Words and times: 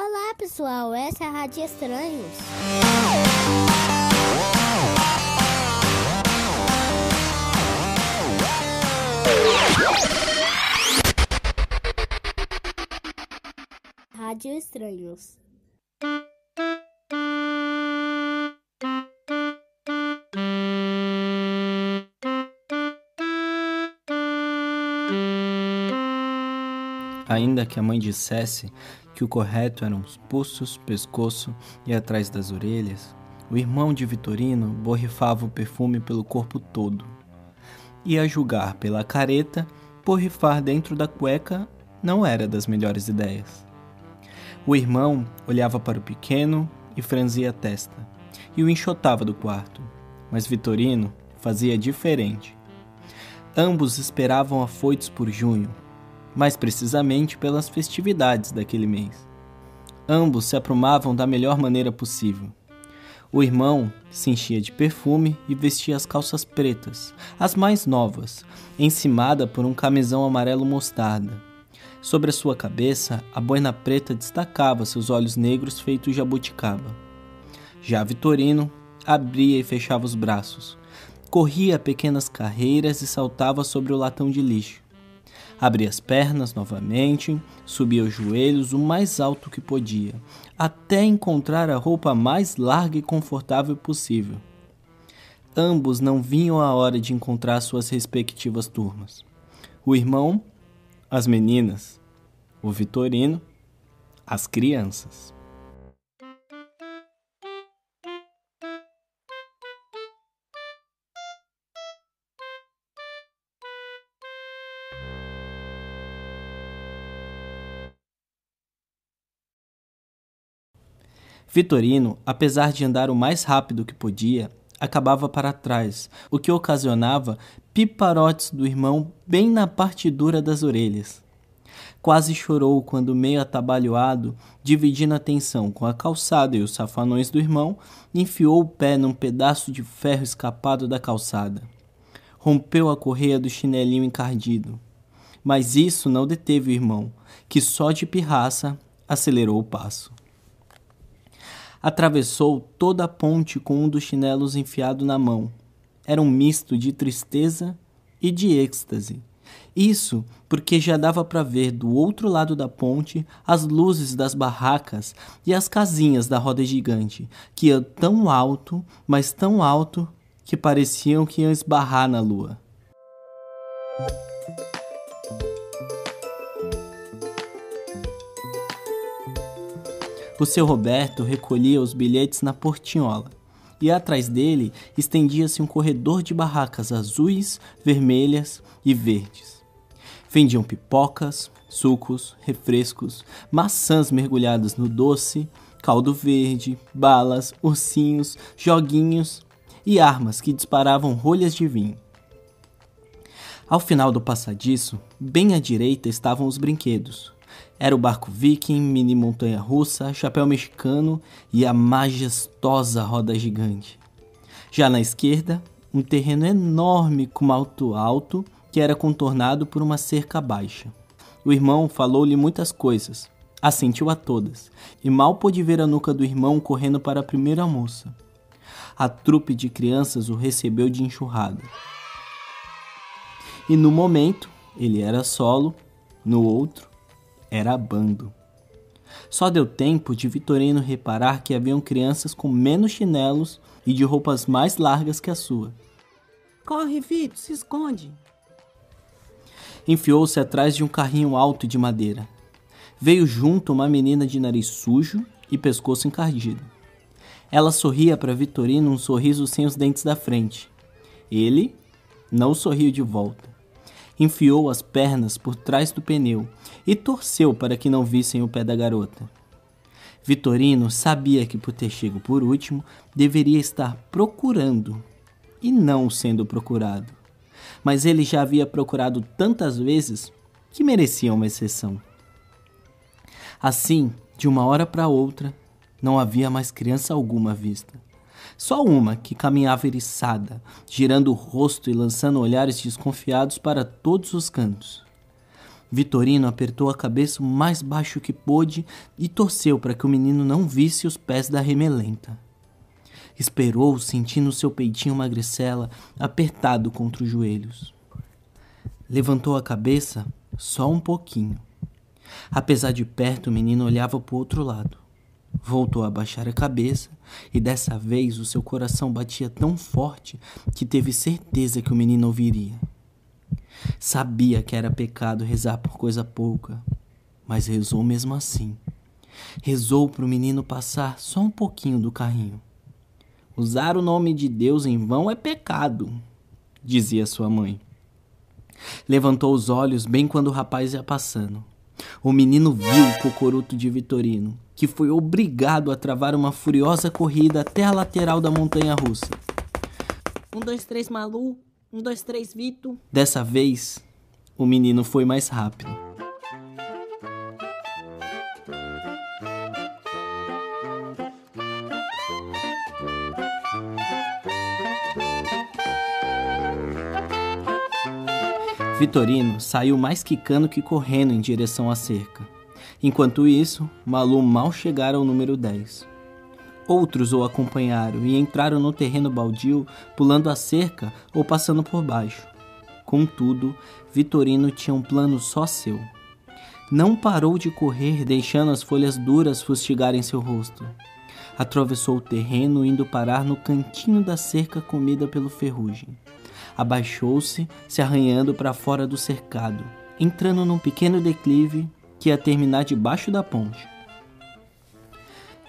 Olá 0.00 0.32
pessoal, 0.38 0.94
essa 0.94 1.24
é 1.24 1.26
a 1.26 1.30
Rádio 1.30 1.64
Estranhos. 1.64 2.24
Rádio 14.14 14.56
Estranhos. 14.56 15.36
Ainda 27.28 27.66
que 27.66 27.80
a 27.80 27.82
mãe 27.82 27.98
dissesse 27.98 28.72
que 29.18 29.24
o 29.24 29.28
correto 29.28 29.84
eram 29.84 29.98
os 29.98 30.16
pulsos, 30.16 30.76
pescoço 30.86 31.52
e 31.84 31.92
atrás 31.92 32.30
das 32.30 32.52
orelhas, 32.52 33.16
o 33.50 33.56
irmão 33.56 33.92
de 33.92 34.06
Vitorino 34.06 34.68
borrifava 34.68 35.44
o 35.44 35.50
perfume 35.50 35.98
pelo 35.98 36.22
corpo 36.22 36.60
todo. 36.60 37.04
E 38.04 38.16
a 38.16 38.28
julgar 38.28 38.74
pela 38.74 39.02
careta, 39.02 39.66
borrifar 40.06 40.62
dentro 40.62 40.94
da 40.94 41.08
cueca 41.08 41.68
não 42.00 42.24
era 42.24 42.46
das 42.46 42.68
melhores 42.68 43.08
ideias. 43.08 43.66
O 44.64 44.76
irmão 44.76 45.26
olhava 45.48 45.80
para 45.80 45.98
o 45.98 46.02
pequeno 46.02 46.70
e 46.96 47.02
franzia 47.02 47.50
a 47.50 47.52
testa, 47.52 47.96
e 48.56 48.62
o 48.62 48.70
enxotava 48.70 49.24
do 49.24 49.34
quarto, 49.34 49.82
mas 50.30 50.46
Vitorino 50.46 51.12
fazia 51.40 51.76
diferente. 51.76 52.56
Ambos 53.56 53.98
esperavam 53.98 54.62
afoitos 54.62 55.08
por 55.08 55.28
junho, 55.28 55.74
mais 56.38 56.56
precisamente 56.56 57.36
pelas 57.36 57.68
festividades 57.68 58.52
daquele 58.52 58.86
mês. 58.86 59.26
Ambos 60.08 60.44
se 60.44 60.54
aprumavam 60.54 61.12
da 61.12 61.26
melhor 61.26 61.58
maneira 61.58 61.90
possível. 61.90 62.52
O 63.32 63.42
irmão 63.42 63.92
se 64.08 64.30
enchia 64.30 64.60
de 64.60 64.70
perfume 64.70 65.36
e 65.48 65.54
vestia 65.56 65.96
as 65.96 66.06
calças 66.06 66.44
pretas, 66.44 67.12
as 67.40 67.56
mais 67.56 67.86
novas, 67.86 68.44
encimada 68.78 69.48
por 69.48 69.64
um 69.64 69.74
camisão 69.74 70.24
amarelo 70.24 70.64
mostarda. 70.64 71.42
Sobre 72.00 72.30
a 72.30 72.32
sua 72.32 72.54
cabeça, 72.54 73.20
a 73.34 73.40
boina 73.40 73.72
preta 73.72 74.14
destacava 74.14 74.86
seus 74.86 75.10
olhos 75.10 75.36
negros 75.36 75.80
feitos 75.80 76.14
jabuticaba. 76.14 76.94
Já 77.82 78.04
Vitorino 78.04 78.70
abria 79.04 79.58
e 79.58 79.64
fechava 79.64 80.06
os 80.06 80.14
braços, 80.14 80.78
corria 81.28 81.80
pequenas 81.80 82.28
carreiras 82.28 83.02
e 83.02 83.08
saltava 83.08 83.64
sobre 83.64 83.92
o 83.92 83.96
latão 83.96 84.30
de 84.30 84.40
lixo. 84.40 84.86
Abria 85.60 85.88
as 85.88 85.98
pernas 85.98 86.54
novamente, 86.54 87.40
subia 87.66 88.04
os 88.04 88.12
joelhos 88.12 88.72
o 88.72 88.78
mais 88.78 89.18
alto 89.18 89.50
que 89.50 89.60
podia, 89.60 90.14
até 90.56 91.02
encontrar 91.02 91.68
a 91.68 91.76
roupa 91.76 92.14
mais 92.14 92.56
larga 92.56 92.96
e 92.96 93.02
confortável 93.02 93.76
possível. 93.76 94.36
Ambos 95.56 95.98
não 95.98 96.22
vinham 96.22 96.60
a 96.60 96.72
hora 96.72 97.00
de 97.00 97.12
encontrar 97.12 97.60
suas 97.60 97.88
respectivas 97.88 98.68
turmas. 98.68 99.24
O 99.84 99.96
irmão, 99.96 100.40
as 101.10 101.26
meninas, 101.26 102.00
o 102.62 102.70
Vitorino, 102.70 103.40
as 104.24 104.46
crianças. 104.46 105.34
Vitorino, 121.58 122.16
apesar 122.24 122.72
de 122.72 122.84
andar 122.84 123.10
o 123.10 123.16
mais 123.16 123.42
rápido 123.42 123.84
que 123.84 123.92
podia, 123.92 124.48
acabava 124.78 125.28
para 125.28 125.52
trás, 125.52 126.08
o 126.30 126.38
que 126.38 126.52
ocasionava 126.52 127.36
piparotes 127.74 128.52
do 128.52 128.64
irmão 128.64 129.10
bem 129.26 129.50
na 129.50 129.66
parte 129.66 130.08
dura 130.08 130.40
das 130.40 130.62
orelhas. 130.62 131.20
Quase 132.00 132.32
chorou 132.32 132.80
quando, 132.80 133.12
meio 133.12 133.40
atabalhoado, 133.40 134.36
dividindo 134.62 135.16
a 135.16 135.18
tensão 135.18 135.68
com 135.68 135.84
a 135.84 135.92
calçada 135.92 136.56
e 136.56 136.62
os 136.62 136.72
safanões 136.72 137.28
do 137.28 137.40
irmão, 137.40 137.76
enfiou 138.14 138.60
o 138.60 138.68
pé 138.68 138.96
num 138.96 139.12
pedaço 139.12 139.72
de 139.72 139.82
ferro 139.82 140.22
escapado 140.22 140.86
da 140.86 141.00
calçada. 141.00 141.60
Rompeu 142.38 142.88
a 142.88 142.96
correia 142.96 143.36
do 143.36 143.50
chinelinho 143.50 144.04
encardido. 144.04 144.78
Mas 145.42 145.74
isso 145.74 146.08
não 146.08 146.24
deteve 146.24 146.70
o 146.70 146.74
irmão, 146.74 147.12
que 147.48 147.60
só 147.60 147.90
de 147.90 148.06
pirraça 148.06 148.78
acelerou 149.08 149.58
o 149.58 149.64
passo 149.64 150.16
atravessou 151.82 152.68
toda 152.78 153.04
a 153.04 153.08
ponte 153.08 153.58
com 153.60 153.84
um 153.84 153.88
dos 153.88 154.02
chinelos 154.02 154.56
enfiado 154.56 155.04
na 155.04 155.18
mão. 155.18 155.50
Era 156.06 156.20
um 156.22 156.30
misto 156.30 156.76
de 156.76 156.92
tristeza 156.92 157.76
e 158.20 158.30
de 158.30 158.52
êxtase. 158.52 159.22
Isso 159.74 160.24
porque 160.48 160.80
já 160.80 160.96
dava 160.96 161.24
para 161.24 161.42
ver 161.42 161.70
do 161.70 161.94
outro 161.94 162.28
lado 162.28 162.56
da 162.56 162.68
ponte 162.68 163.26
as 163.46 163.64
luzes 163.64 164.14
das 164.14 164.34
barracas 164.34 165.14
e 165.46 165.54
as 165.54 165.68
casinhas 165.68 166.26
da 166.26 166.38
roda 166.38 166.64
gigante, 166.64 167.28
que 167.54 167.68
iam 167.68 167.82
tão 167.82 168.28
alto, 168.28 168.84
mas 169.06 169.32
tão 169.32 169.62
alto, 169.62 170.08
que 170.44 170.56
pareciam 170.56 171.26
que 171.26 171.42
iam 171.42 171.52
esbarrar 171.52 172.08
na 172.08 172.20
lua. 172.20 172.58
O 180.40 180.46
seu 180.46 180.64
Roberto 180.64 181.24
recolhia 181.24 181.80
os 181.80 181.92
bilhetes 181.92 182.42
na 182.42 182.52
portinhola, 182.52 183.28
e 183.80 183.90
atrás 183.90 184.28
dele 184.28 184.72
estendia-se 184.96 185.60
um 185.60 185.66
corredor 185.66 186.22
de 186.22 186.32
barracas 186.32 186.92
azuis, 186.92 187.60
vermelhas 187.84 188.62
e 188.84 188.94
verdes. 188.94 189.64
Vendiam 190.30 190.62
pipocas, 190.62 191.50
sucos, 191.68 192.36
refrescos, 192.40 193.24
maçãs 193.50 194.12
mergulhadas 194.12 194.76
no 194.76 194.88
doce, 194.88 195.48
caldo 195.82 196.14
verde, 196.14 196.78
balas, 196.94 197.52
ursinhos, 197.60 198.36
joguinhos 198.56 199.44
e 199.84 199.98
armas 199.98 200.40
que 200.40 200.52
disparavam 200.52 201.14
rolhas 201.14 201.52
de 201.52 201.66
vinho. 201.66 201.98
Ao 203.68 203.80
final 203.80 204.12
do 204.12 204.20
passadiço, 204.20 205.00
bem 205.18 205.54
à 205.54 205.58
direita 205.58 206.08
estavam 206.08 206.46
os 206.46 206.58
brinquedos, 206.58 207.32
era 207.78 207.94
o 207.94 207.98
barco 207.98 208.30
viking, 208.30 208.80
mini 208.80 209.14
montanha 209.14 209.60
russa, 209.60 210.12
chapéu 210.12 210.46
mexicano 210.46 211.20
e 211.52 211.64
a 211.64 211.72
majestosa 211.72 213.02
roda 213.02 213.34
gigante. 213.38 213.98
Já 214.70 214.90
na 214.90 215.00
esquerda, 215.00 215.62
um 215.92 216.02
terreno 216.02 216.44
enorme 216.44 217.26
com 217.26 217.52
alto 217.52 217.94
alto 217.94 218.44
que 218.70 218.80
era 218.80 218.94
contornado 218.94 219.64
por 219.64 219.82
uma 219.82 219.96
cerca 219.96 220.40
baixa. 220.40 220.92
O 221.44 221.52
irmão 221.52 221.88
falou-lhe 221.88 222.36
muitas 222.36 222.70
coisas, 222.70 223.30
assentiu 223.62 224.10
a 224.10 224.14
todas, 224.14 224.70
e 225.02 225.08
mal 225.08 225.36
pôde 225.36 225.62
ver 225.62 225.80
a 225.80 225.86
nuca 225.86 226.12
do 226.12 226.24
irmão 226.24 226.60
correndo 226.60 227.00
para 227.00 227.20
a 227.20 227.24
primeira 227.24 227.66
moça. 227.66 228.14
A 228.96 229.08
trupe 229.08 229.54
de 229.54 229.68
crianças 229.68 230.28
o 230.28 230.34
recebeu 230.34 230.88
de 230.88 231.02
enxurrada. 231.02 231.62
E 233.68 233.76
no 233.76 233.90
momento, 233.90 234.50
ele 234.76 235.00
era 235.00 235.22
solo, 235.22 235.74
no 236.24 236.42
outro, 236.42 236.87
era 237.50 237.76
bando. 237.76 238.32
Só 239.30 239.50
deu 239.50 239.66
tempo 239.66 240.14
de 240.14 240.28
Vitorino 240.28 240.80
reparar 240.80 241.42
que 241.42 241.54
haviam 241.54 241.80
crianças 241.80 242.34
com 242.34 242.48
menos 242.48 242.92
chinelos 242.92 243.60
e 243.86 243.92
de 243.92 244.04
roupas 244.04 244.46
mais 244.46 244.76
largas 244.76 245.20
que 245.20 245.30
a 245.30 245.34
sua. 245.34 245.72
Corre, 246.64 247.00
Vito, 247.00 247.38
se 247.38 247.52
esconde. 247.52 248.10
Enfiou-se 249.86 250.38
atrás 250.38 250.76
de 250.76 250.84
um 250.84 250.88
carrinho 250.88 251.36
alto 251.36 251.66
de 251.66 251.78
madeira. 251.78 252.28
Veio 253.00 253.26
junto 253.26 253.72
uma 253.72 253.88
menina 253.88 254.26
de 254.26 254.38
nariz 254.38 254.66
sujo 254.66 255.24
e 255.50 255.56
pescoço 255.56 256.06
encardido. 256.06 256.62
Ela 257.50 257.72
sorria 257.72 258.16
para 258.16 258.34
Vitorino 258.34 258.90
um 258.90 258.98
sorriso 258.98 259.46
sem 259.46 259.64
os 259.64 259.74
dentes 259.74 260.02
da 260.02 260.14
frente. 260.14 260.70
Ele 261.30 261.74
não 262.30 262.52
sorriu 262.52 262.90
de 262.90 263.00
volta 263.00 263.47
enfiou 264.18 264.68
as 264.68 264.82
pernas 264.82 265.38
por 265.38 265.54
trás 265.54 265.92
do 265.92 266.02
pneu 266.02 266.48
e 266.86 266.94
torceu 266.94 267.54
para 267.54 267.76
que 267.76 267.90
não 267.90 268.04
vissem 268.04 268.42
o 268.42 268.48
pé 268.48 268.64
da 268.64 268.74
garota. 268.74 269.28
Vitorino 270.24 270.90
sabia 270.90 271.46
que, 271.46 271.56
por 271.56 271.72
ter 271.72 271.88
chego 271.88 272.20
por 272.20 272.42
último, 272.42 272.84
deveria 273.14 273.58
estar 273.58 273.96
procurando 274.10 275.02
e 275.62 275.72
não 275.72 276.10
sendo 276.10 276.44
procurado. 276.44 277.12
Mas 277.82 278.04
ele 278.04 278.24
já 278.24 278.42
havia 278.42 278.66
procurado 278.66 279.24
tantas 279.36 279.78
vezes 279.78 280.32
que 280.70 280.84
merecia 280.84 281.32
uma 281.32 281.46
exceção. 281.46 282.00
Assim, 283.60 284.12
de 284.36 284.46
uma 284.46 284.64
hora 284.66 284.86
para 284.86 285.08
outra, 285.08 285.54
não 286.00 286.18
havia 286.18 286.50
mais 286.50 286.70
criança 286.70 287.14
alguma 287.14 287.52
à 287.52 287.54
vista. 287.54 288.07
Só 288.58 288.82
uma 288.82 289.14
que 289.14 289.36
caminhava 289.36 289.86
eriçada, 289.86 290.60
girando 290.84 291.30
o 291.30 291.34
rosto 291.34 291.88
e 291.88 291.92
lançando 291.92 292.40
olhares 292.40 292.82
desconfiados 292.82 293.56
para 293.56 293.84
todos 293.84 294.34
os 294.34 294.50
cantos. 294.50 295.04
Vitorino 295.92 296.48
apertou 296.48 296.90
a 296.90 296.94
cabeça 296.94 297.40
o 297.40 297.46
mais 297.46 297.80
baixo 297.80 298.20
que 298.20 298.32
pôde 298.32 298.84
e 299.16 299.28
torceu 299.28 299.78
para 299.78 299.94
que 299.94 300.04
o 300.04 300.08
menino 300.08 300.44
não 300.44 300.66
visse 300.66 301.06
os 301.06 301.16
pés 301.16 301.48
da 301.48 301.60
remelenta. 301.60 302.36
Esperou, 303.38 303.96
sentindo 303.96 304.50
seu 304.50 304.72
peitinho 304.72 305.14
magricela 305.14 305.88
apertado 306.18 306.90
contra 306.90 307.22
os 307.22 307.30
joelhos. 307.30 307.94
Levantou 309.08 309.56
a 309.56 309.62
cabeça 309.62 310.26
só 310.58 310.90
um 310.90 310.98
pouquinho. 310.98 311.60
Apesar 312.50 312.90
de 312.90 313.04
perto, 313.04 313.46
o 313.46 313.52
menino 313.52 313.84
olhava 313.84 314.20
para 314.20 314.34
o 314.34 314.38
outro 314.38 314.64
lado. 314.64 314.98
Voltou 315.62 316.04
a 316.04 316.10
baixar 316.10 316.48
a 316.48 316.52
cabeça 316.52 317.10
e 317.52 317.60
dessa 317.60 317.98
vez 317.98 318.38
o 318.38 318.44
seu 318.44 318.62
coração 318.62 319.12
batia 319.12 319.50
tão 319.50 319.76
forte 319.76 320.38
que 320.74 320.86
teve 320.86 321.12
certeza 321.12 321.82
que 321.82 321.92
o 321.92 321.96
menino 321.96 322.26
ouviria. 322.26 322.78
Sabia 323.98 324.62
que 324.62 324.74
era 324.74 324.90
pecado 324.90 325.44
rezar 325.44 325.78
por 325.78 325.92
coisa 325.92 326.24
pouca, 326.24 326.82
mas 327.46 327.66
rezou 327.66 328.02
mesmo 328.02 328.34
assim. 328.34 328.76
Rezou 329.62 330.08
para 330.08 330.24
o 330.24 330.28
menino 330.28 330.62
passar 330.62 331.18
só 331.18 331.40
um 331.40 331.50
pouquinho 331.50 331.98
do 331.98 332.10
carrinho. 332.10 332.60
Usar 333.56 333.96
o 333.96 334.02
nome 334.02 334.32
de 334.34 334.48
Deus 334.48 334.86
em 334.86 334.98
vão 334.98 335.30
é 335.30 335.34
pecado, 335.34 336.10
dizia 336.82 337.26
sua 337.26 337.50
mãe. 337.50 337.80
Levantou 339.08 339.52
os 339.52 339.68
olhos 339.68 340.06
bem 340.06 340.28
quando 340.28 340.48
o 340.48 340.52
rapaz 340.52 340.94
ia 340.94 341.02
passando. 341.02 341.64
O 342.22 342.32
menino 342.32 342.72
viu 342.72 343.08
o 343.08 343.18
cocoruto 343.22 343.76
de 343.76 343.90
Vitorino, 343.90 344.56
que 344.78 344.86
foi 344.86 345.10
obrigado 345.10 345.90
a 345.90 345.96
travar 345.96 346.36
uma 346.36 346.52
furiosa 346.52 347.10
corrida 347.10 347.62
até 347.62 347.82
a 347.82 347.90
lateral 347.90 348.40
da 348.40 348.48
montanha 348.48 348.94
russa. 348.94 349.26
Um, 350.54 350.60
dois, 350.60 350.84
três, 350.84 351.08
Malu. 351.08 351.58
Um, 351.92 352.00
dois, 352.00 352.22
três, 352.22 352.54
Vito. 352.54 352.96
Dessa 353.10 353.42
vez, 353.42 353.98
o 354.56 354.64
menino 354.64 355.02
foi 355.02 355.24
mais 355.24 355.48
rápido. 355.48 355.90
Vitorino 369.00 369.60
saiu 369.60 369.98
mais 369.98 370.22
quicando 370.22 370.68
que 370.68 370.80
correndo 370.80 371.32
em 371.32 371.40
direção 371.40 371.90
à 371.90 371.96
cerca. 371.96 372.57
Enquanto 373.02 373.46
isso, 373.46 373.88
Malu 374.04 374.42
mal 374.42 374.72
chegara 374.72 375.16
ao 375.16 375.24
número 375.24 375.56
10. 375.56 376.06
Outros 376.86 377.32
o 377.32 377.44
acompanharam 377.44 378.24
e 378.24 378.36
entraram 378.36 378.80
no 378.80 378.92
terreno 378.92 379.30
baldio, 379.30 379.86
pulando 380.16 380.48
a 380.48 380.56
cerca 380.56 381.12
ou 381.34 381.44
passando 381.44 381.82
por 381.82 382.02
baixo. 382.02 382.46
Contudo, 383.04 383.74
Vitorino 384.12 384.70
tinha 384.70 384.94
um 384.94 385.02
plano 385.02 385.38
só 385.38 385.66
seu. 385.66 386.00
Não 386.90 387.14
parou 387.14 387.58
de 387.58 387.70
correr, 387.70 388.24
deixando 388.24 388.70
as 388.70 388.82
folhas 388.82 389.16
duras 389.16 389.62
fustigarem 389.62 390.22
seu 390.22 390.40
rosto. 390.40 390.84
Atravessou 391.58 392.16
o 392.16 392.20
terreno, 392.22 392.84
indo 392.84 393.04
parar 393.04 393.44
no 393.44 393.56
cantinho 393.56 394.22
da 394.22 394.36
cerca 394.36 394.80
comida 394.80 395.26
pelo 395.26 395.48
ferrugem 395.48 396.16
abaixou-se, 396.78 397.68
se 397.88 398.00
arranhando 398.00 398.54
para 398.54 398.72
fora 398.72 399.04
do 399.04 399.16
cercado, 399.16 399.84
entrando 400.20 400.64
num 400.64 400.78
pequeno 400.78 401.20
declive 401.20 401.88
que 402.18 402.28
ia 402.28 402.38
terminar 402.38 402.84
debaixo 402.84 403.30
da 403.30 403.42
ponte. 403.42 403.88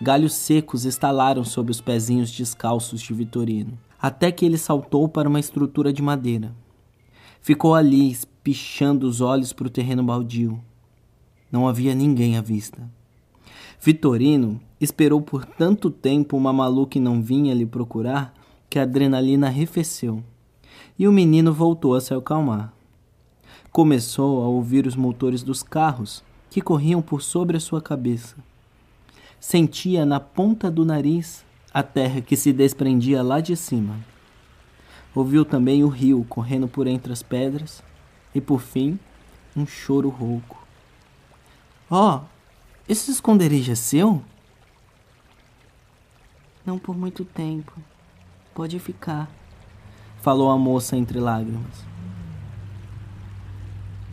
Galhos 0.01 0.33
secos 0.33 0.85
estalaram 0.85 1.43
sob 1.43 1.71
os 1.71 1.81
pezinhos 1.81 2.31
descalços 2.31 3.01
de 3.01 3.13
Vitorino, 3.13 3.77
até 4.01 4.31
que 4.31 4.45
ele 4.45 4.57
saltou 4.57 5.09
para 5.09 5.27
uma 5.27 5.39
estrutura 5.39 5.91
de 5.91 6.01
madeira. 6.01 6.55
Ficou 7.41 7.75
ali, 7.75 8.09
espichando 8.09 9.07
os 9.07 9.19
olhos 9.19 9.51
para 9.51 9.67
o 9.67 9.69
terreno 9.69 10.03
baldio. 10.03 10.59
Não 11.51 11.67
havia 11.67 11.93
ninguém 11.93 12.37
à 12.37 12.41
vista. 12.41 12.89
Vitorino 13.81 14.59
esperou 14.79 15.21
por 15.21 15.45
tanto 15.45 15.89
tempo 15.89 16.37
uma 16.37 16.53
maluca 16.53 16.99
não 16.99 17.21
vinha 17.21 17.53
lhe 17.53 17.65
procurar 17.65 18.33
que 18.69 18.77
a 18.77 18.83
adrenalina 18.83 19.47
arrefeceu 19.47 20.23
e 20.97 21.07
o 21.07 21.11
menino 21.11 21.53
voltou 21.53 21.95
a 21.95 22.01
se 22.01 22.13
acalmar. 22.13 22.73
Começou 23.71 24.43
a 24.43 24.47
ouvir 24.47 24.85
os 24.85 24.95
motores 24.95 25.43
dos 25.43 25.63
carros 25.63 26.23
que 26.49 26.61
corriam 26.61 27.01
por 27.01 27.21
sobre 27.21 27.57
a 27.57 27.59
sua 27.59 27.81
cabeça. 27.81 28.35
Sentia 29.39 30.05
na 30.05 30.19
ponta 30.19 30.69
do 30.69 30.83
nariz 30.83 31.45
a 31.73 31.83
terra 31.83 32.21
que 32.21 32.35
se 32.35 32.51
desprendia 32.51 33.21
lá 33.21 33.39
de 33.39 33.55
cima. 33.55 33.97
Ouviu 35.13 35.45
também 35.45 35.83
o 35.83 35.87
rio 35.87 36.25
correndo 36.27 36.67
por 36.67 36.87
entre 36.87 37.11
as 37.13 37.23
pedras 37.23 37.83
e, 38.33 38.41
por 38.41 38.61
fim, 38.61 38.99
um 39.55 39.65
choro 39.65 40.09
rouco. 40.09 40.65
Ó, 41.89 42.17
oh, 42.17 42.21
esse 42.87 43.11
esconderijo 43.11 43.71
é 43.71 43.75
seu? 43.75 44.21
Não 46.65 46.77
por 46.77 46.97
muito 46.97 47.23
tempo. 47.25 47.73
Pode 48.53 48.77
ficar 48.79 49.29
falou 50.21 50.51
a 50.51 50.57
moça 50.57 50.97
entre 50.97 51.19
lágrimas. 51.19 51.85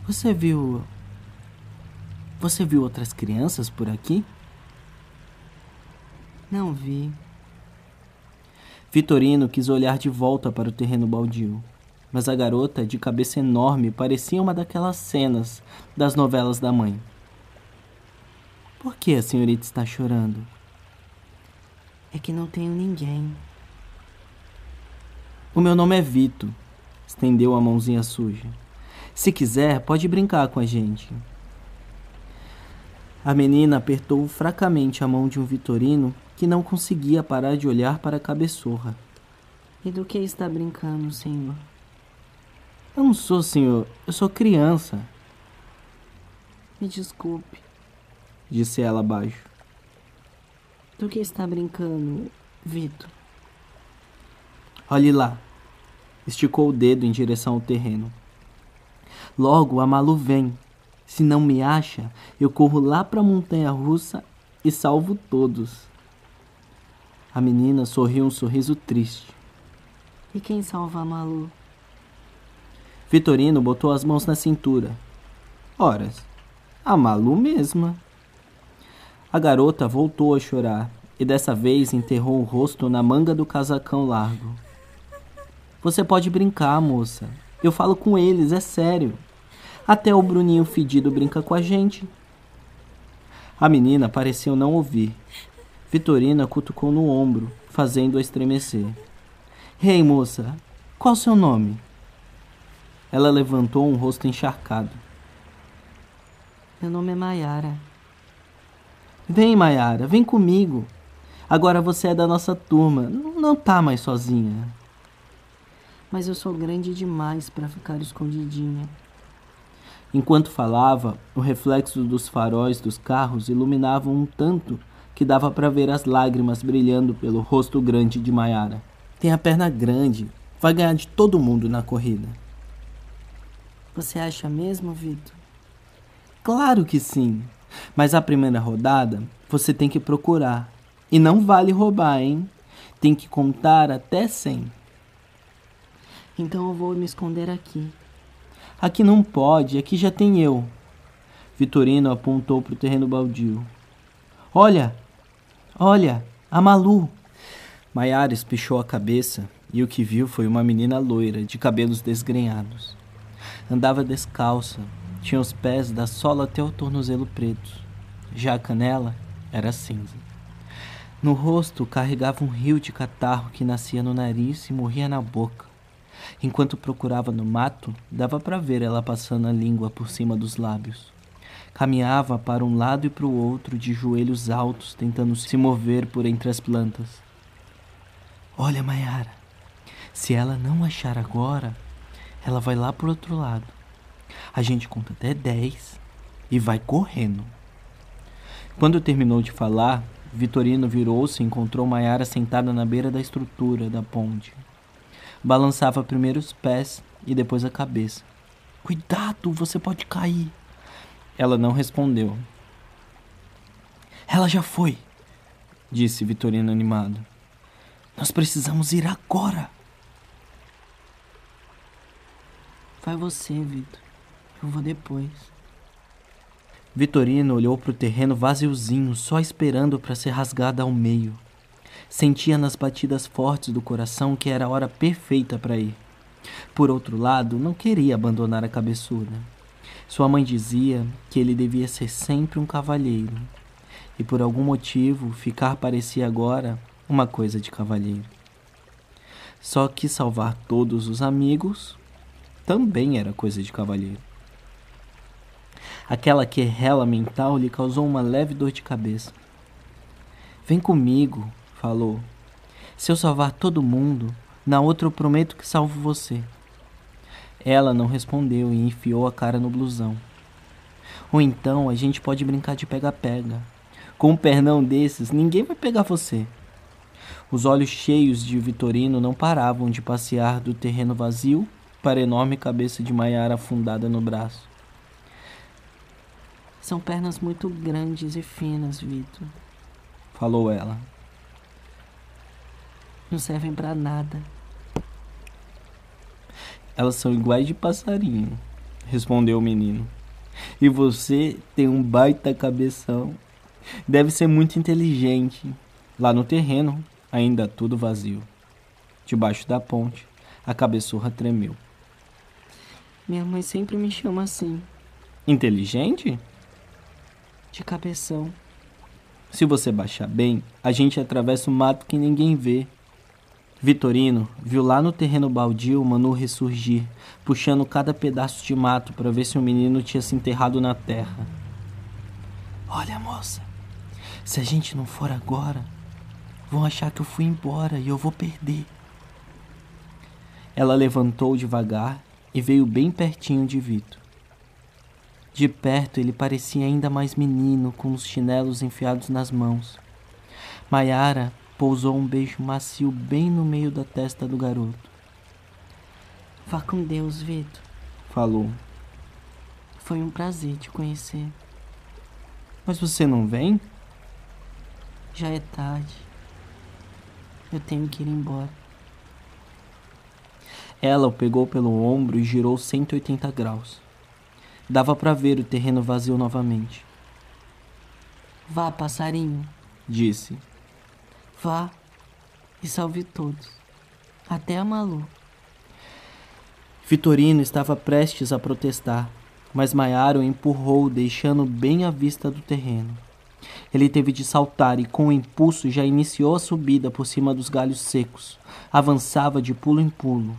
Você 0.06 0.32
viu. 0.32 0.82
Você 2.38 2.64
viu 2.64 2.82
outras 2.82 3.12
crianças 3.12 3.70
por 3.70 3.88
aqui? 3.88 4.24
Não 6.50 6.72
vi. 6.72 7.10
Vitorino 8.92 9.48
quis 9.48 9.68
olhar 9.68 9.98
de 9.98 10.08
volta 10.08 10.52
para 10.52 10.68
o 10.68 10.72
terreno 10.72 11.06
baldio, 11.06 11.62
mas 12.12 12.28
a 12.28 12.34
garota, 12.34 12.84
de 12.84 12.98
cabeça 12.98 13.40
enorme, 13.40 13.90
parecia 13.90 14.40
uma 14.40 14.54
daquelas 14.54 14.96
cenas 14.96 15.62
das 15.96 16.14
novelas 16.14 16.60
da 16.60 16.70
mãe. 16.70 17.00
Por 18.78 18.96
que 18.96 19.14
a 19.14 19.22
senhorita 19.22 19.64
está 19.64 19.84
chorando? 19.84 20.46
É 22.14 22.18
que 22.18 22.32
não 22.32 22.46
tenho 22.46 22.70
ninguém. 22.70 23.34
O 25.54 25.60
meu 25.60 25.74
nome 25.74 25.98
é 25.98 26.02
Vito, 26.02 26.54
estendeu 27.06 27.54
a 27.54 27.60
mãozinha 27.60 28.02
suja. 28.02 28.46
Se 29.14 29.32
quiser, 29.32 29.80
pode 29.80 30.06
brincar 30.06 30.48
com 30.48 30.60
a 30.60 30.66
gente. 30.66 31.08
A 33.26 33.34
menina 33.34 33.78
apertou 33.78 34.28
fracamente 34.28 35.02
a 35.02 35.08
mão 35.08 35.26
de 35.26 35.40
um 35.40 35.44
Vitorino 35.44 36.14
que 36.36 36.46
não 36.46 36.62
conseguia 36.62 37.24
parar 37.24 37.56
de 37.56 37.66
olhar 37.66 37.98
para 37.98 38.18
a 38.18 38.20
cabeçorra. 38.20 38.96
E 39.84 39.90
do 39.90 40.04
que 40.04 40.18
está 40.18 40.48
brincando, 40.48 41.10
senhor? 41.10 41.56
Eu 42.96 43.02
não 43.02 43.12
sou 43.12 43.42
senhor, 43.42 43.84
eu 44.06 44.12
sou 44.12 44.28
criança. 44.28 45.00
Me 46.80 46.86
desculpe, 46.86 47.58
disse 48.48 48.80
ela 48.80 49.02
baixo. 49.02 49.44
Do 50.96 51.08
que 51.08 51.18
está 51.18 51.44
brincando, 51.44 52.30
Vito? 52.64 53.08
Olhe 54.88 55.10
lá, 55.10 55.36
Esticou 56.26 56.70
o 56.70 56.72
dedo 56.72 57.06
em 57.06 57.12
direção 57.12 57.54
ao 57.54 57.60
terreno. 57.60 58.12
Logo 59.38 59.80
a 59.80 59.86
Malu 59.86 60.16
vem. 60.16 60.56
Se 61.06 61.22
não 61.22 61.40
me 61.40 61.62
acha, 61.62 62.10
eu 62.40 62.50
corro 62.50 62.80
lá 62.80 63.04
para 63.04 63.20
a 63.20 63.22
montanha 63.22 63.70
russa 63.70 64.24
e 64.64 64.70
salvo 64.70 65.16
todos. 65.30 65.86
A 67.32 67.40
menina 67.40 67.86
sorriu 67.86 68.24
um 68.24 68.30
sorriso 68.30 68.74
triste. 68.74 69.28
E 70.34 70.40
quem 70.40 70.62
salva 70.62 71.00
a 71.00 71.04
Malu? 71.04 71.50
Vitorino 73.10 73.62
botou 73.62 73.92
as 73.92 74.02
mãos 74.02 74.26
na 74.26 74.34
cintura. 74.34 74.90
Horas, 75.78 76.24
a 76.84 76.96
Malu 76.96 77.36
mesma. 77.36 77.94
A 79.32 79.38
garota 79.38 79.86
voltou 79.86 80.34
a 80.34 80.40
chorar 80.40 80.90
e 81.18 81.24
dessa 81.24 81.54
vez 81.54 81.92
enterrou 81.92 82.40
o 82.40 82.44
rosto 82.44 82.88
na 82.88 83.02
manga 83.02 83.34
do 83.34 83.46
casacão 83.46 84.06
largo. 84.06 84.54
Você 85.82 86.02
pode 86.02 86.28
brincar, 86.28 86.80
moça. 86.80 87.28
Eu 87.62 87.70
falo 87.70 87.94
com 87.94 88.18
eles, 88.18 88.50
é 88.50 88.60
sério. 88.60 89.12
Até 89.86 90.14
o 90.14 90.22
Bruninho 90.22 90.64
fedido 90.64 91.10
brinca 91.10 91.42
com 91.42 91.54
a 91.54 91.62
gente. 91.62 92.08
A 93.60 93.68
menina 93.68 94.08
pareceu 94.08 94.56
não 94.56 94.72
ouvir. 94.72 95.14
Vitorina 95.90 96.46
cutucou 96.46 96.90
no 96.90 97.08
ombro, 97.08 97.50
fazendo-a 97.70 98.20
estremecer. 98.20 98.86
Rei, 99.78 99.96
hey, 99.96 100.02
moça, 100.02 100.56
qual 100.98 101.14
seu 101.14 101.36
nome? 101.36 101.78
Ela 103.12 103.30
levantou 103.30 103.88
um 103.88 103.96
rosto 103.96 104.26
encharcado. 104.26 104.90
Meu 106.82 106.90
nome 106.90 107.12
é 107.12 107.14
Maiara. 107.14 107.74
Vem, 109.28 109.54
Maiara, 109.54 110.06
vem 110.06 110.24
comigo. 110.24 110.84
Agora 111.48 111.80
você 111.80 112.08
é 112.08 112.14
da 112.14 112.26
nossa 112.26 112.54
turma, 112.54 113.02
não 113.02 113.54
tá 113.54 113.80
mais 113.80 114.00
sozinha 114.00 114.66
mas 116.10 116.28
eu 116.28 116.34
sou 116.34 116.54
grande 116.54 116.94
demais 116.94 117.50
para 117.50 117.68
ficar 117.68 118.00
escondidinha. 118.00 118.88
Enquanto 120.16 120.48
falava, 120.48 121.18
o 121.34 121.40
reflexo 121.40 122.02
dos 122.02 122.26
faróis 122.26 122.80
dos 122.80 122.96
carros 122.96 123.50
iluminavam 123.50 124.14
um 124.14 124.24
tanto 124.24 124.80
que 125.14 125.26
dava 125.26 125.50
para 125.50 125.68
ver 125.68 125.90
as 125.90 126.06
lágrimas 126.06 126.62
brilhando 126.62 127.12
pelo 127.12 127.40
rosto 127.42 127.82
grande 127.82 128.18
de 128.18 128.32
Maiara. 128.32 128.80
Tem 129.20 129.30
a 129.30 129.36
perna 129.36 129.68
grande, 129.68 130.26
vai 130.58 130.72
ganhar 130.72 130.94
de 130.94 131.06
todo 131.06 131.38
mundo 131.38 131.68
na 131.68 131.82
corrida. 131.82 132.26
Você 133.94 134.18
acha 134.18 134.48
mesmo, 134.48 134.94
Vitor? 134.94 135.34
Claro 136.42 136.86
que 136.86 136.98
sim. 136.98 137.42
Mas 137.94 138.14
a 138.14 138.22
primeira 138.22 138.58
rodada 138.58 139.22
você 139.50 139.74
tem 139.74 139.86
que 139.86 140.00
procurar. 140.00 140.72
E 141.12 141.18
não 141.18 141.44
vale 141.44 141.72
roubar, 141.72 142.22
hein? 142.22 142.48
Tem 142.98 143.14
que 143.14 143.28
contar 143.28 143.90
até 143.90 144.26
100. 144.26 144.72
Então 146.38 146.68
eu 146.68 146.72
vou 146.72 146.94
me 146.94 147.04
esconder 147.04 147.50
aqui. 147.50 147.92
Aqui 148.80 149.02
não 149.02 149.22
pode, 149.22 149.78
aqui 149.78 149.96
já 149.96 150.10
tem 150.10 150.40
eu. 150.42 150.62
Vitorino 151.58 152.10
apontou 152.10 152.60
para 152.60 152.74
o 152.74 152.76
terreno 152.76 153.08
baldio. 153.08 153.66
Olha! 154.52 154.94
Olha! 155.78 156.22
A 156.50 156.60
Malu! 156.60 157.08
Maiara 157.94 158.34
espichou 158.34 158.78
a 158.78 158.84
cabeça 158.84 159.48
e 159.72 159.82
o 159.82 159.88
que 159.88 160.04
viu 160.04 160.28
foi 160.28 160.46
uma 160.46 160.62
menina 160.62 160.98
loira, 160.98 161.42
de 161.42 161.56
cabelos 161.56 162.02
desgrenhados. 162.02 162.94
Andava 163.70 164.04
descalça, 164.04 164.80
tinha 165.22 165.40
os 165.40 165.52
pés 165.52 165.90
da 165.90 166.06
sola 166.06 166.44
até 166.44 166.62
o 166.62 166.70
tornozelo 166.70 167.26
pretos. 167.26 167.80
Já 168.34 168.54
a 168.54 168.58
canela 168.58 169.14
era 169.50 169.72
cinza. 169.72 170.14
No 171.22 171.32
rosto 171.32 171.86
carregava 171.86 172.44
um 172.44 172.48
rio 172.48 172.78
de 172.78 172.92
catarro 172.92 173.50
que 173.50 173.64
nascia 173.64 174.02
no 174.02 174.12
nariz 174.12 174.68
e 174.68 174.72
morria 174.72 175.08
na 175.08 175.20
boca. 175.20 175.65
Enquanto 176.42 176.76
procurava 176.76 177.32
no 177.32 177.44
mato, 177.44 177.94
dava 178.10 178.38
para 178.38 178.58
ver 178.58 178.82
ela 178.82 179.02
passando 179.02 179.48
a 179.48 179.52
língua 179.52 179.90
por 179.90 180.08
cima 180.08 180.36
dos 180.36 180.56
lábios. 180.56 181.12
Caminhava 181.72 182.38
para 182.38 182.64
um 182.64 182.76
lado 182.76 183.06
e 183.06 183.10
para 183.10 183.26
o 183.26 183.34
outro, 183.34 183.76
de 183.76 183.92
joelhos 183.92 184.48
altos, 184.48 184.94
tentando 184.94 185.36
se 185.36 185.56
mover 185.56 186.06
por 186.06 186.24
entre 186.24 186.48
as 186.48 186.58
plantas. 186.58 187.20
Olha, 188.56 188.82
Maiara, 188.82 189.30
se 190.12 190.32
ela 190.32 190.56
não 190.56 190.82
achar 190.82 191.18
agora, 191.18 191.76
ela 192.46 192.60
vai 192.60 192.74
lá 192.74 192.92
pro 192.92 193.08
outro 193.08 193.36
lado. 193.36 193.66
A 194.54 194.62
gente 194.62 194.88
conta 194.88 195.12
até 195.12 195.34
dez 195.34 196.00
e 196.50 196.58
vai 196.58 196.78
correndo. 196.78 197.44
Quando 198.78 199.00
terminou 199.00 199.42
de 199.42 199.52
falar, 199.52 200.02
Vitorino 200.32 200.88
virou-se 200.88 201.42
e 201.42 201.46
encontrou 201.46 201.86
Maiara 201.86 202.24
sentada 202.24 202.72
na 202.72 202.84
beira 202.84 203.10
da 203.10 203.20
estrutura 203.20 203.90
da 203.90 204.02
ponte. 204.02 204.52
Balançava 205.46 206.02
primeiro 206.02 206.40
os 206.40 206.52
pés 206.52 207.04
e 207.24 207.32
depois 207.32 207.64
a 207.64 207.70
cabeça. 207.70 208.24
Cuidado, 208.82 209.52
você 209.52 209.78
pode 209.78 210.04
cair. 210.04 210.50
Ela 211.38 211.56
não 211.56 211.70
respondeu. 211.70 212.36
Ela 214.26 214.48
já 214.48 214.60
foi, 214.60 214.98
disse 215.88 216.24
Vitorino 216.24 216.72
animado. 216.72 217.24
Nós 218.16 218.32
precisamos 218.32 218.92
ir 218.92 219.06
agora. 219.06 219.70
Vai 223.04 223.14
você, 223.14 223.54
Vitor. 223.54 224.00
Eu 224.60 224.68
vou 224.68 224.82
depois. 224.82 225.30
Vitorino 226.92 227.54
olhou 227.54 227.78
para 227.78 227.92
o 227.92 227.94
terreno 227.94 228.34
vaziozinho, 228.34 229.14
só 229.14 229.38
esperando 229.38 229.96
para 229.96 230.16
ser 230.16 230.30
rasgada 230.30 230.82
ao 230.82 230.90
meio. 230.90 231.38
Sentia 232.08 232.56
nas 232.56 232.76
batidas 232.76 233.26
fortes 233.26 233.72
do 233.72 233.80
coração 233.80 234.36
que 234.36 234.48
era 234.48 234.64
a 234.64 234.68
hora 234.68 234.88
perfeita 234.88 235.58
para 235.58 235.76
ir. 235.76 235.94
Por 236.74 236.90
outro 236.90 237.16
lado, 237.16 237.58
não 237.58 237.74
queria 237.74 238.14
abandonar 238.14 238.64
a 238.64 238.68
cabeçuda. 238.68 239.32
Sua 240.08 240.28
mãe 240.28 240.44
dizia 240.44 241.04
que 241.28 241.40
ele 241.40 241.54
devia 241.54 241.88
ser 241.88 242.08
sempre 242.08 242.58
um 242.58 242.66
cavalheiro, 242.66 243.36
e 244.18 244.24
por 244.24 244.40
algum 244.40 244.62
motivo 244.62 245.32
ficar 245.32 245.76
parecia 245.76 246.26
agora 246.26 246.78
uma 247.08 247.26
coisa 247.26 247.60
de 247.60 247.70
cavalheiro. 247.70 248.24
Só 249.60 249.88
que 249.88 250.08
salvar 250.08 250.54
todos 250.68 251.08
os 251.08 251.22
amigos 251.22 251.96
também 252.64 253.18
era 253.18 253.32
coisa 253.32 253.62
de 253.62 253.72
cavalheiro. 253.72 254.20
Aquela 256.08 256.46
querela 256.46 257.04
mental 257.04 257.58
lhe 257.58 257.68
causou 257.68 258.06
uma 258.06 258.20
leve 258.20 258.54
dor 258.54 258.70
de 258.70 258.82
cabeça. 258.82 259.32
Vem 260.66 260.78
comigo, 260.78 261.50
falou. 261.80 262.20
Se 262.96 263.12
eu 263.12 263.16
salvar 263.16 263.52
todo 263.52 263.82
mundo, 263.82 264.34
na 264.66 264.80
outra 264.80 265.06
eu 265.06 265.12
prometo 265.12 265.56
que 265.56 265.66
salvo 265.66 266.00
você. 266.00 266.42
Ela 267.64 267.92
não 267.92 268.06
respondeu 268.06 268.72
e 268.72 268.86
enfiou 268.86 269.26
a 269.26 269.32
cara 269.32 269.58
no 269.58 269.70
blusão. 269.70 270.16
Ou 271.32 271.40
então 271.40 271.88
a 271.88 271.94
gente 271.94 272.20
pode 272.20 272.44
brincar 272.44 272.76
de 272.76 272.86
pega-pega. 272.86 273.60
Com 274.16 274.30
um 274.32 274.36
pernão 274.36 274.82
desses, 274.82 275.30
ninguém 275.30 275.62
vai 275.62 275.76
pegar 275.76 276.02
você. 276.02 276.46
Os 277.50 277.64
olhos 277.64 277.90
cheios 277.90 278.44
de 278.44 278.58
Vitorino 278.58 279.20
não 279.20 279.34
paravam 279.34 279.90
de 279.90 280.00
passear 280.00 280.60
do 280.60 280.72
terreno 280.72 281.14
vazio 281.14 281.68
para 282.02 282.18
a 282.18 282.22
enorme 282.22 282.56
cabeça 282.56 283.02
de 283.02 283.12
Maiara 283.12 283.54
afundada 283.54 284.08
no 284.08 284.20
braço. 284.20 284.66
São 286.80 287.00
pernas 287.00 287.40
muito 287.40 287.68
grandes 287.68 288.36
e 288.36 288.42
finas, 288.42 289.00
Vitor. 289.00 289.46
Falou 290.34 290.70
ela. 290.70 290.96
Não 293.30 293.38
servem 293.38 293.74
para 293.74 293.94
nada. 293.94 294.40
Elas 296.96 297.16
são 297.16 297.32
iguais 297.32 297.66
de 297.66 297.74
passarinho, 297.74 298.58
respondeu 299.06 299.58
o 299.58 299.62
menino. 299.62 300.06
E 300.80 300.88
você 300.88 301.56
tem 301.74 301.88
um 301.88 302.02
baita 302.02 302.54
cabeção. 302.54 303.34
Deve 304.06 304.30
ser 304.30 304.46
muito 304.46 304.78
inteligente. 304.78 305.72
Lá 306.18 306.32
no 306.32 306.44
terreno, 306.44 307.04
ainda 307.30 307.68
tudo 307.68 307.96
vazio. 307.96 308.42
Debaixo 309.26 309.68
da 309.68 309.78
ponte, 309.78 310.26
a 310.64 310.72
cabeçorra 310.72 311.30
tremeu. 311.30 311.76
Minha 313.28 313.44
mãe 313.44 313.60
sempre 313.60 313.96
me 313.96 314.10
chama 314.10 314.44
assim. 314.44 314.80
Inteligente? 315.46 316.38
De 317.72 317.84
cabeção. 317.84 318.52
Se 319.50 319.64
você 319.64 319.92
baixar 319.92 320.26
bem, 320.26 320.62
a 320.82 320.92
gente 320.92 321.20
atravessa 321.20 321.70
o 321.70 321.74
mato 321.74 322.06
que 322.06 322.16
ninguém 322.16 322.56
vê. 322.56 322.86
Vitorino 323.80 324.48
viu 324.62 324.82
lá 324.82 325.02
no 325.02 325.12
terreno 325.12 325.50
baldio 325.50 326.04
Manu 326.04 326.32
ressurgir, 326.32 327.04
puxando 327.44 327.84
cada 327.84 328.14
pedaço 328.14 328.64
de 328.64 328.74
mato 328.74 329.12
para 329.12 329.30
ver 329.30 329.44
se 329.44 329.58
o 329.58 329.62
menino 329.62 330.02
tinha 330.02 330.22
se 330.22 330.34
enterrado 330.34 330.80
na 330.80 330.94
terra. 330.94 331.46
Olha, 332.88 333.18
moça, 333.18 333.62
se 334.44 334.60
a 334.60 334.64
gente 334.64 334.96
não 334.96 335.04
for 335.04 335.30
agora, 335.30 335.84
Vão 336.70 336.84
achar 336.84 337.10
que 337.10 337.20
eu 337.20 337.24
fui 337.24 337.44
embora 337.44 337.98
e 337.98 338.08
eu 338.08 338.16
vou 338.16 338.32
perder. 338.32 338.84
Ela 340.74 340.94
levantou 340.94 341.56
devagar 341.56 342.20
e 342.52 342.60
veio 342.60 342.84
bem 342.84 343.10
pertinho 343.10 343.66
de 343.66 343.78
Vitor. 343.78 344.20
De 345.54 345.68
perto 345.68 346.18
ele 346.18 346.32
parecia 346.32 346.84
ainda 346.84 347.08
mais 347.08 347.34
menino, 347.34 347.92
com 347.92 348.12
os 348.12 348.26
chinelos 348.26 348.82
enfiados 348.82 349.28
nas 349.28 349.50
mãos. 349.50 349.98
Maiara 350.90 351.52
pousou 351.76 352.16
um 352.16 352.26
beijo 352.26 352.62
macio 352.62 353.10
bem 353.10 353.50
no 353.50 353.64
meio 353.64 353.90
da 353.90 354.04
testa 354.04 354.46
do 354.46 354.56
garoto. 354.56 355.10
Vá 356.66 356.80
com 356.80 357.04
Deus, 357.04 357.42
Vitor. 357.42 357.80
Falou. 358.30 358.70
Foi 359.98 360.22
um 360.22 360.30
prazer 360.30 360.76
te 360.76 360.90
conhecer. 360.90 361.46
Mas 362.84 362.98
você 362.98 363.26
não 363.26 363.46
vem? 363.46 363.80
Já 365.34 365.48
é 365.48 365.60
tarde. 365.60 366.14
Eu 367.72 367.80
tenho 367.80 368.08
que 368.08 368.22
ir 368.22 368.28
embora. 368.28 368.70
Ela 371.02 371.26
o 371.26 371.32
pegou 371.32 371.66
pelo 371.66 372.02
ombro 372.02 372.38
e 372.38 372.44
girou 372.44 372.78
180 372.78 373.50
graus. 373.50 374.00
Dava 374.88 375.14
para 375.14 375.34
ver 375.34 375.58
o 375.58 375.64
terreno 375.64 376.02
vazio 376.02 376.38
novamente. 376.38 377.04
Vá, 378.68 378.90
passarinho, 378.90 379.68
disse. 380.08 380.56
Vá 381.62 381.90
e 382.82 382.86
salve 382.86 383.24
todos. 383.24 383.68
Até 384.48 384.76
a 384.76 384.84
Malu. 384.84 385.26
Vitorino 387.08 387.62
estava 387.62 387.96
prestes 387.96 388.52
a 388.52 388.58
protestar, 388.58 389.30
mas 389.72 389.94
Maiara 389.94 390.38
o 390.38 390.42
empurrou, 390.42 391.08
deixando 391.08 391.64
bem 391.64 392.04
à 392.04 392.10
vista 392.10 392.50
do 392.50 392.60
terreno. 392.60 393.16
Ele 393.92 394.08
teve 394.08 394.32
de 394.32 394.44
saltar 394.44 395.00
e, 395.00 395.04
com 395.04 395.28
o 395.28 395.32
impulso, 395.32 395.90
já 395.90 396.04
iniciou 396.04 396.54
a 396.54 396.58
subida 396.58 397.10
por 397.10 397.26
cima 397.26 397.54
dos 397.54 397.68
galhos 397.68 398.00
secos. 398.00 398.58
Avançava 398.92 399.62
de 399.62 399.72
pulo 399.72 400.00
em 400.00 400.10
pulo. 400.10 400.56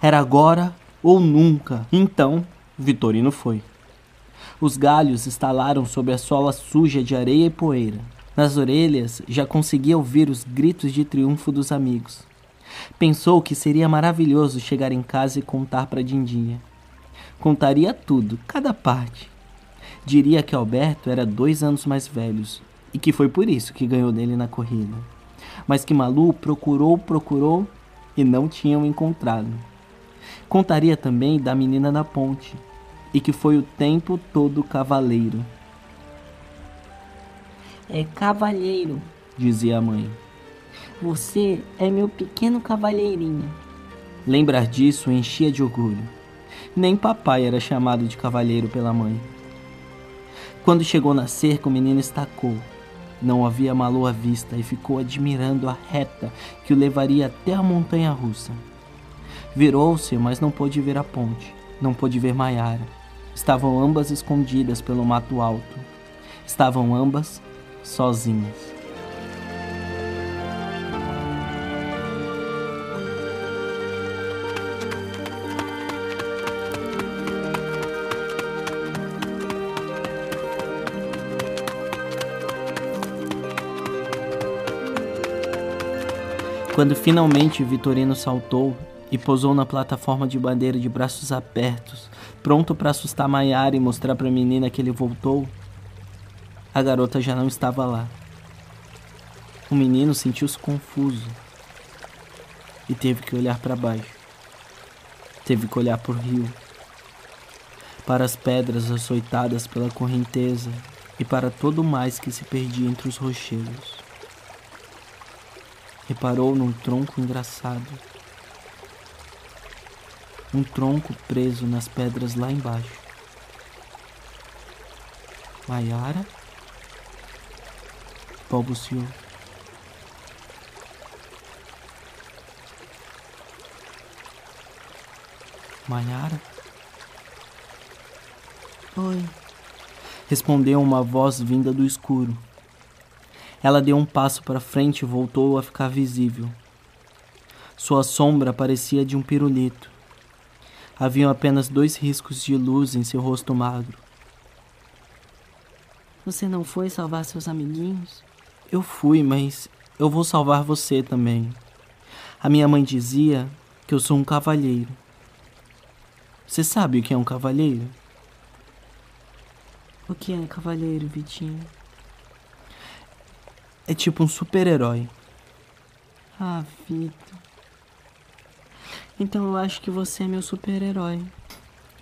Era 0.00 0.18
agora 0.18 0.74
ou 1.02 1.18
nunca. 1.18 1.86
Então, 1.90 2.46
Vitorino 2.78 3.32
foi. 3.32 3.62
Os 4.60 4.76
galhos 4.76 5.26
estalaram 5.26 5.84
sobre 5.84 6.12
a 6.14 6.18
sola 6.18 6.52
suja 6.52 7.02
de 7.02 7.16
areia 7.16 7.46
e 7.46 7.50
poeira. 7.50 7.98
Nas 8.36 8.56
orelhas 8.56 9.22
já 9.28 9.46
conseguia 9.46 9.96
ouvir 9.96 10.30
os 10.30 10.44
gritos 10.44 10.92
de 10.92 11.04
triunfo 11.04 11.52
dos 11.52 11.70
amigos. 11.70 12.22
Pensou 12.98 13.42
que 13.42 13.54
seria 13.54 13.88
maravilhoso 13.88 14.58
chegar 14.58 14.92
em 14.92 15.02
casa 15.02 15.38
e 15.38 15.42
contar 15.42 15.86
para 15.86 16.02
Dindinha. 16.02 16.60
Contaria 17.38 17.92
tudo, 17.92 18.38
cada 18.46 18.72
parte 18.72 19.32
diria 20.04 20.42
que 20.42 20.54
Alberto 20.54 21.10
era 21.10 21.24
dois 21.24 21.62
anos 21.62 21.86
mais 21.86 22.08
velhos 22.08 22.60
e 22.92 22.98
que 22.98 23.12
foi 23.12 23.28
por 23.28 23.48
isso 23.48 23.72
que 23.72 23.86
ganhou 23.86 24.12
dele 24.12 24.36
na 24.36 24.48
corrida. 24.48 24.96
Mas 25.66 25.84
que 25.84 25.94
Malu 25.94 26.32
procurou, 26.32 26.98
procurou 26.98 27.66
e 28.16 28.24
não 28.24 28.48
tinham 28.48 28.84
encontrado. 28.84 29.48
Contaria 30.48 30.96
também 30.96 31.38
da 31.38 31.54
menina 31.54 31.90
da 31.90 32.04
ponte 32.04 32.54
e 33.14 33.20
que 33.20 33.32
foi 33.32 33.56
o 33.56 33.62
tempo 33.62 34.18
todo 34.32 34.64
cavaleiro. 34.64 35.44
É 37.94 38.04
cavalheiro, 38.04 39.02
dizia 39.36 39.76
a 39.76 39.80
mãe. 39.82 40.10
Você 41.02 41.60
é 41.78 41.90
meu 41.90 42.08
pequeno 42.08 42.58
cavalheirinho. 42.58 43.44
Lembrar 44.26 44.66
disso 44.66 45.10
enchia 45.10 45.52
de 45.52 45.62
orgulho. 45.62 46.02
Nem 46.74 46.96
papai 46.96 47.44
era 47.44 47.60
chamado 47.60 48.06
de 48.06 48.16
cavalheiro 48.16 48.66
pela 48.66 48.94
mãe. 48.94 49.20
Quando 50.64 50.82
chegou 50.82 51.12
na 51.12 51.26
cerca, 51.26 51.68
o 51.68 51.72
menino 51.72 52.00
estacou. 52.00 52.56
Não 53.20 53.44
havia 53.44 53.74
malu 53.74 54.06
à 54.06 54.12
vista 54.12 54.56
e 54.56 54.62
ficou 54.62 54.98
admirando 54.98 55.68
a 55.68 55.76
reta 55.90 56.32
que 56.64 56.72
o 56.72 56.76
levaria 56.76 57.26
até 57.26 57.52
a 57.52 57.62
montanha 57.62 58.10
russa. 58.10 58.52
Virou-se, 59.54 60.16
mas 60.16 60.40
não 60.40 60.50
pôde 60.50 60.80
ver 60.80 60.96
a 60.96 61.04
ponte, 61.04 61.54
não 61.78 61.92
pôde 61.92 62.18
ver 62.18 62.32
Maiara. 62.32 62.88
Estavam 63.34 63.78
ambas 63.82 64.10
escondidas 64.10 64.80
pelo 64.80 65.04
mato 65.04 65.42
alto. 65.42 65.78
Estavam 66.46 66.94
ambas 66.94 67.42
sozinhas. 67.82 68.72
Quando 86.74 86.96
finalmente 86.96 87.62
Vitorino 87.62 88.16
saltou 88.16 88.74
e 89.10 89.18
pousou 89.18 89.54
na 89.54 89.66
plataforma 89.66 90.26
de 90.26 90.38
bandeira 90.38 90.78
de 90.78 90.88
braços 90.88 91.30
abertos, 91.30 92.08
pronto 92.42 92.74
para 92.74 92.90
assustar 92.90 93.28
Maiara 93.28 93.76
e 93.76 93.80
mostrar 93.80 94.16
para 94.16 94.26
a 94.26 94.30
menina 94.30 94.70
que 94.70 94.80
ele 94.80 94.90
voltou, 94.90 95.46
a 96.74 96.82
garota 96.82 97.20
já 97.20 97.34
não 97.34 97.48
estava 97.48 97.84
lá. 97.84 98.08
O 99.70 99.74
menino 99.74 100.14
sentiu-se 100.14 100.58
confuso 100.58 101.28
e 102.88 102.94
teve 102.94 103.22
que 103.22 103.34
olhar 103.36 103.58
para 103.58 103.76
baixo. 103.76 104.14
Teve 105.44 105.66
que 105.66 105.78
olhar 105.78 105.98
para 105.98 106.12
o 106.12 106.18
rio, 106.18 106.52
para 108.06 108.24
as 108.24 108.36
pedras 108.36 108.90
açoitadas 108.90 109.66
pela 109.66 109.90
correnteza 109.90 110.70
e 111.18 111.24
para 111.24 111.50
todo 111.50 111.80
o 111.80 111.84
mais 111.84 112.18
que 112.18 112.30
se 112.30 112.44
perdia 112.44 112.88
entre 112.88 113.08
os 113.08 113.16
rochedos 113.16 114.02
reparou 116.12 116.54
num 116.54 116.72
tronco 116.72 117.20
engraçado. 117.20 117.86
Um 120.52 120.62
tronco 120.62 121.14
preso 121.26 121.66
nas 121.66 121.88
pedras 121.88 122.34
lá 122.34 122.52
embaixo. 122.52 123.00
Maiara 125.66 126.26
balbuciou. 128.52 129.02
Maiara? 135.88 136.38
Oi. 138.94 139.24
Respondeu 140.28 140.82
uma 140.82 141.02
voz 141.02 141.40
vinda 141.40 141.72
do 141.72 141.84
escuro. 141.84 142.36
Ela 143.62 143.80
deu 143.80 143.96
um 143.96 144.04
passo 144.04 144.42
para 144.42 144.60
frente 144.60 145.00
e 145.00 145.06
voltou 145.06 145.56
a 145.56 145.62
ficar 145.62 145.88
visível. 145.88 146.48
Sua 147.74 148.02
sombra 148.02 148.52
parecia 148.52 149.04
de 149.04 149.16
um 149.16 149.22
pirulito. 149.22 149.90
Haviam 151.00 151.30
apenas 151.30 151.68
dois 151.68 151.96
riscos 151.96 152.44
de 152.44 152.54
luz 152.54 152.94
em 152.94 153.02
seu 153.02 153.20
rosto 153.20 153.54
magro. 153.54 153.96
Você 156.24 156.46
não 156.46 156.62
foi 156.62 156.90
salvar 156.90 157.24
seus 157.24 157.48
amiguinhos? 157.48 158.22
Eu 158.72 158.82
fui, 158.82 159.22
mas 159.22 159.68
eu 159.98 160.10
vou 160.10 160.24
salvar 160.24 160.64
você 160.64 161.02
também. 161.02 161.52
A 162.42 162.48
minha 162.48 162.66
mãe 162.66 162.82
dizia 162.82 163.48
que 163.86 163.94
eu 163.94 164.00
sou 164.00 164.16
um 164.16 164.24
cavalheiro. 164.24 164.88
Você 166.46 166.64
sabe 166.64 166.98
o 166.98 167.02
que 167.02 167.14
é 167.14 167.16
um 167.16 167.22
cavalheiro? 167.22 167.86
O 170.08 170.14
que 170.14 170.32
é 170.32 170.46
cavalheiro, 170.46 171.06
Vitinho? 171.06 171.60
é 173.86 173.94
tipo 173.94 174.22
um 174.22 174.28
super-herói. 174.28 175.08
Ah, 176.40 176.64
Vitor. 176.88 177.38
Então 179.18 179.44
eu 179.44 179.56
acho 179.56 179.80
que 179.80 179.90
você 179.90 180.24
é 180.24 180.26
meu 180.26 180.42
super-herói. 180.42 181.22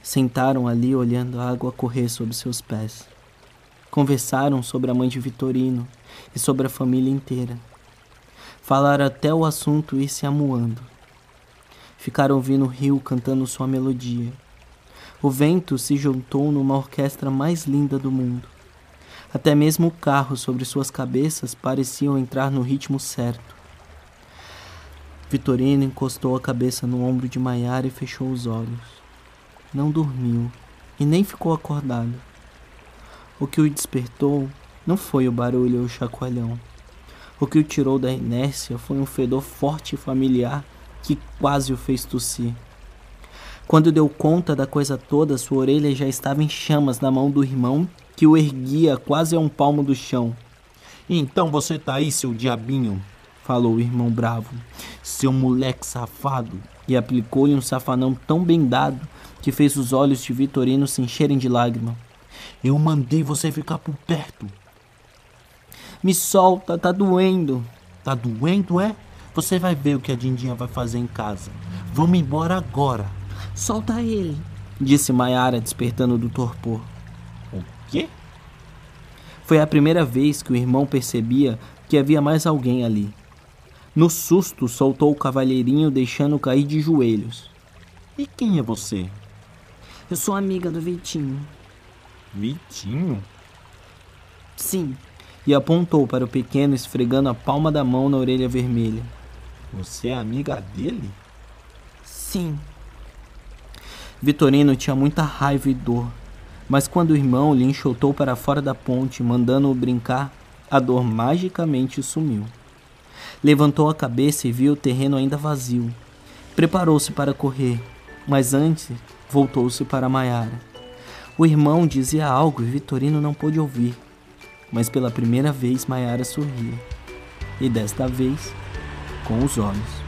Sentaram 0.03 0.67
ali 0.67 0.95
olhando 0.95 1.41
a 1.41 1.51
água 1.51 1.73
correr 1.73 2.09
sob 2.09 2.35
seus 2.35 2.61
pés. 2.61 3.07
Conversaram 3.91 4.63
sobre 4.63 4.89
a 4.89 4.95
mãe 4.95 5.09
de 5.09 5.19
Vitorino 5.19 5.87
e 6.33 6.39
sobre 6.39 6.69
a 6.69 6.71
família 6.71 7.11
inteira. 7.11 7.59
Falaram 8.63 9.05
até 9.05 9.35
o 9.35 9.45
assunto 9.45 9.99
ir 9.99 10.09
se 10.09 10.25
amuando. 10.25 10.81
Ficaram 11.99 12.37
ouvindo 12.37 12.67
o 12.67 12.69
rio 12.69 13.01
cantando 13.01 13.45
sua 13.49 13.67
melodia. 13.67 14.33
O 15.21 15.29
vento 15.29 15.77
se 15.77 15.97
juntou 15.97 16.53
numa 16.53 16.77
orquestra 16.77 17.31
mais 17.31 17.65
linda 17.65 17.99
do 17.99 18.13
mundo. 18.13 18.47
Até 19.35 19.57
mesmo 19.57 19.89
o 19.89 19.91
carro 19.91 20.37
sobre 20.37 20.65
suas 20.65 20.89
cabeças 20.89 21.53
pareciam 21.53 22.17
entrar 22.17 22.49
no 22.49 22.63
ritmo 22.63 23.01
certo. 23.01 23.57
Vitorino 25.29 25.83
encostou 25.83 26.37
a 26.37 26.41
cabeça 26.41 26.87
no 26.87 27.05
ombro 27.05 27.29
de 27.29 27.41
Maiara 27.41 27.89
e 27.89 27.91
fechou 27.91 28.31
os 28.31 28.47
olhos. 28.47 28.81
Não 29.75 29.91
dormiu 29.91 30.51
e 30.99 31.05
nem 31.05 31.25
ficou 31.25 31.53
acordado. 31.53 32.30
O 33.41 33.47
que 33.47 33.59
o 33.59 33.71
despertou 33.71 34.47
não 34.87 34.99
foi 34.99 35.27
o 35.27 35.33
barulho 35.33 35.79
ou 35.79 35.85
o 35.87 35.89
chacoalhão. 35.89 36.61
O 37.41 37.47
que 37.47 37.59
o 37.59 37.65
tirou 37.65 37.99
da 37.99 38.13
inércia 38.13 38.77
foi 38.77 38.99
um 38.99 39.07
fedor 39.07 39.41
forte 39.41 39.95
e 39.95 39.99
familiar 39.99 40.63
que 41.03 41.19
quase 41.41 41.73
o 41.73 41.77
fez 41.77 42.05
tossir. 42.05 42.53
Quando 43.67 43.91
deu 43.91 44.11
conta 44.11 44.55
da 44.55 44.67
coisa 44.67 44.99
toda, 44.99 45.39
sua 45.39 45.59
orelha 45.59 45.95
já 45.95 46.07
estava 46.07 46.43
em 46.43 46.51
chamas 46.51 47.01
na 47.01 47.11
mão 47.11 47.31
do 47.31 47.43
irmão 47.43 47.89
que 48.15 48.27
o 48.27 48.37
erguia 48.37 48.99
quase 48.99 49.35
a 49.35 49.41
um 49.41 49.49
palmo 49.49 49.83
do 49.83 49.95
chão. 49.95 50.37
Então 51.09 51.51
você 51.51 51.79
tá 51.79 51.95
aí, 51.95 52.13
seu 52.13 52.35
diabinho, 52.35 53.01
falou 53.43 53.77
o 53.77 53.81
irmão 53.81 54.11
bravo, 54.11 54.55
seu 55.03 55.33
moleque 55.33 55.87
safado, 55.87 56.61
e 56.87 56.95
aplicou-lhe 56.95 57.55
um 57.55 57.63
safanão 57.63 58.15
tão 58.27 58.45
bem 58.45 58.67
dado 58.67 59.01
que 59.41 59.51
fez 59.51 59.77
os 59.77 59.95
olhos 59.95 60.23
de 60.23 60.35
Vitorino 60.35 60.87
se 60.87 61.01
encherem 61.01 61.39
de 61.39 61.49
lágrima. 61.49 61.97
Eu 62.63 62.79
mandei 62.79 63.23
você 63.23 63.51
ficar 63.51 63.79
por 63.79 63.95
perto. 64.07 64.47
Me 66.03 66.15
solta, 66.15 66.79
tá 66.79 66.93
doendo. 66.93 67.65
Tá 68.05 68.15
doendo, 68.15 68.81
é? 68.81 68.95
Você 69.35 69.59
vai 69.59 69.75
ver 69.75 69.97
o 69.97 70.01
que 70.01 70.13
a 70.13 70.17
Dindinha 70.17 70.55
vai 70.55 70.69
fazer 70.69 70.99
em 70.99 71.07
casa. 71.07 71.51
Vamos 71.93 72.19
embora 72.19 72.57
agora. 72.57 73.07
Solta 73.55 74.01
ele, 74.01 74.37
disse 74.81 75.13
Maiara, 75.13 75.61
despertando 75.61 76.17
do 76.19 76.29
torpor 76.29 76.81
quê? 77.91 78.09
Foi 79.45 79.61
a 79.61 79.67
primeira 79.67 80.05
vez 80.05 80.43
que 80.43 80.53
o 80.53 80.57
irmão 80.57 80.87
percebia 80.87 81.59
que 81.89 81.99
havia 81.99 82.23
mais 82.23 82.47
alguém 82.47 82.85
ali. 82.85 83.13
No 83.95 84.09
susto, 84.09 84.69
soltou 84.69 85.11
o 85.11 85.17
cavalheirinho, 85.17 85.91
deixando 85.91 86.39
cair 86.39 86.65
de 86.65 86.81
joelhos. 86.81 87.51
E 88.17 88.27
quem 88.27 88.59
é 88.59 88.63
você? 88.63 89.11
Eu 90.09 90.17
sou 90.17 90.37
amiga 90.37 90.71
do 90.71 90.81
Vitinho. 90.81 91.41
Vitinho? 92.33 93.23
Sim. 94.57 94.97
E 95.47 95.55
apontou 95.55 96.07
para 96.07 96.25
o 96.25 96.29
pequeno, 96.29 96.75
esfregando 96.75 97.29
a 97.29 97.35
palma 97.35 97.73
da 97.73 97.83
mão 97.83 98.09
na 98.09 98.17
orelha 98.17 98.49
vermelha. 98.49 99.03
Você 99.73 100.09
é 100.09 100.15
amiga 100.15 100.63
dele? 100.75 101.11
Sim. 102.05 102.59
Vitorino 104.21 104.77
tinha 104.77 104.95
muita 104.95 105.23
raiva 105.23 105.71
e 105.71 105.75
dor. 105.75 106.07
Mas 106.69 106.87
quando 106.87 107.11
o 107.11 107.17
irmão 107.17 107.55
lhe 107.55 107.65
enxotou 107.65 108.15
para 108.15 108.37
fora 108.37 108.63
da 108.63 108.75
ponte, 108.75 109.23
mandando-o 109.23 109.75
brincar, 109.75 110.33
a 110.71 110.79
dor 110.79 111.03
magicamente 111.03 112.03
sumiu. 112.03 112.45
Levantou 113.43 113.89
a 113.89 113.95
cabeça 113.95 114.47
e 114.47 114.53
viu 114.53 114.75
o 114.75 114.77
terreno 114.77 115.17
ainda 115.17 115.37
vazio. 115.37 115.93
Preparou-se 116.55 117.11
para 117.11 117.35
correr, 117.35 117.83
mas 118.29 118.55
antes 118.55 118.91
voltou-se 119.31 119.85
para 119.85 120.09
Maiara. 120.09 120.70
O 121.41 121.47
irmão 121.47 121.87
dizia 121.87 122.27
algo 122.27 122.63
e 122.63 122.67
Vitorino 122.67 123.19
não 123.19 123.33
pôde 123.33 123.59
ouvir, 123.59 123.95
mas 124.71 124.91
pela 124.91 125.11
primeira 125.11 125.51
vez 125.51 125.87
Maiara 125.87 126.23
sorria, 126.23 126.79
e 127.59 127.67
desta 127.67 128.07
vez 128.07 128.53
com 129.25 129.39
os 129.43 129.57
olhos. 129.57 130.00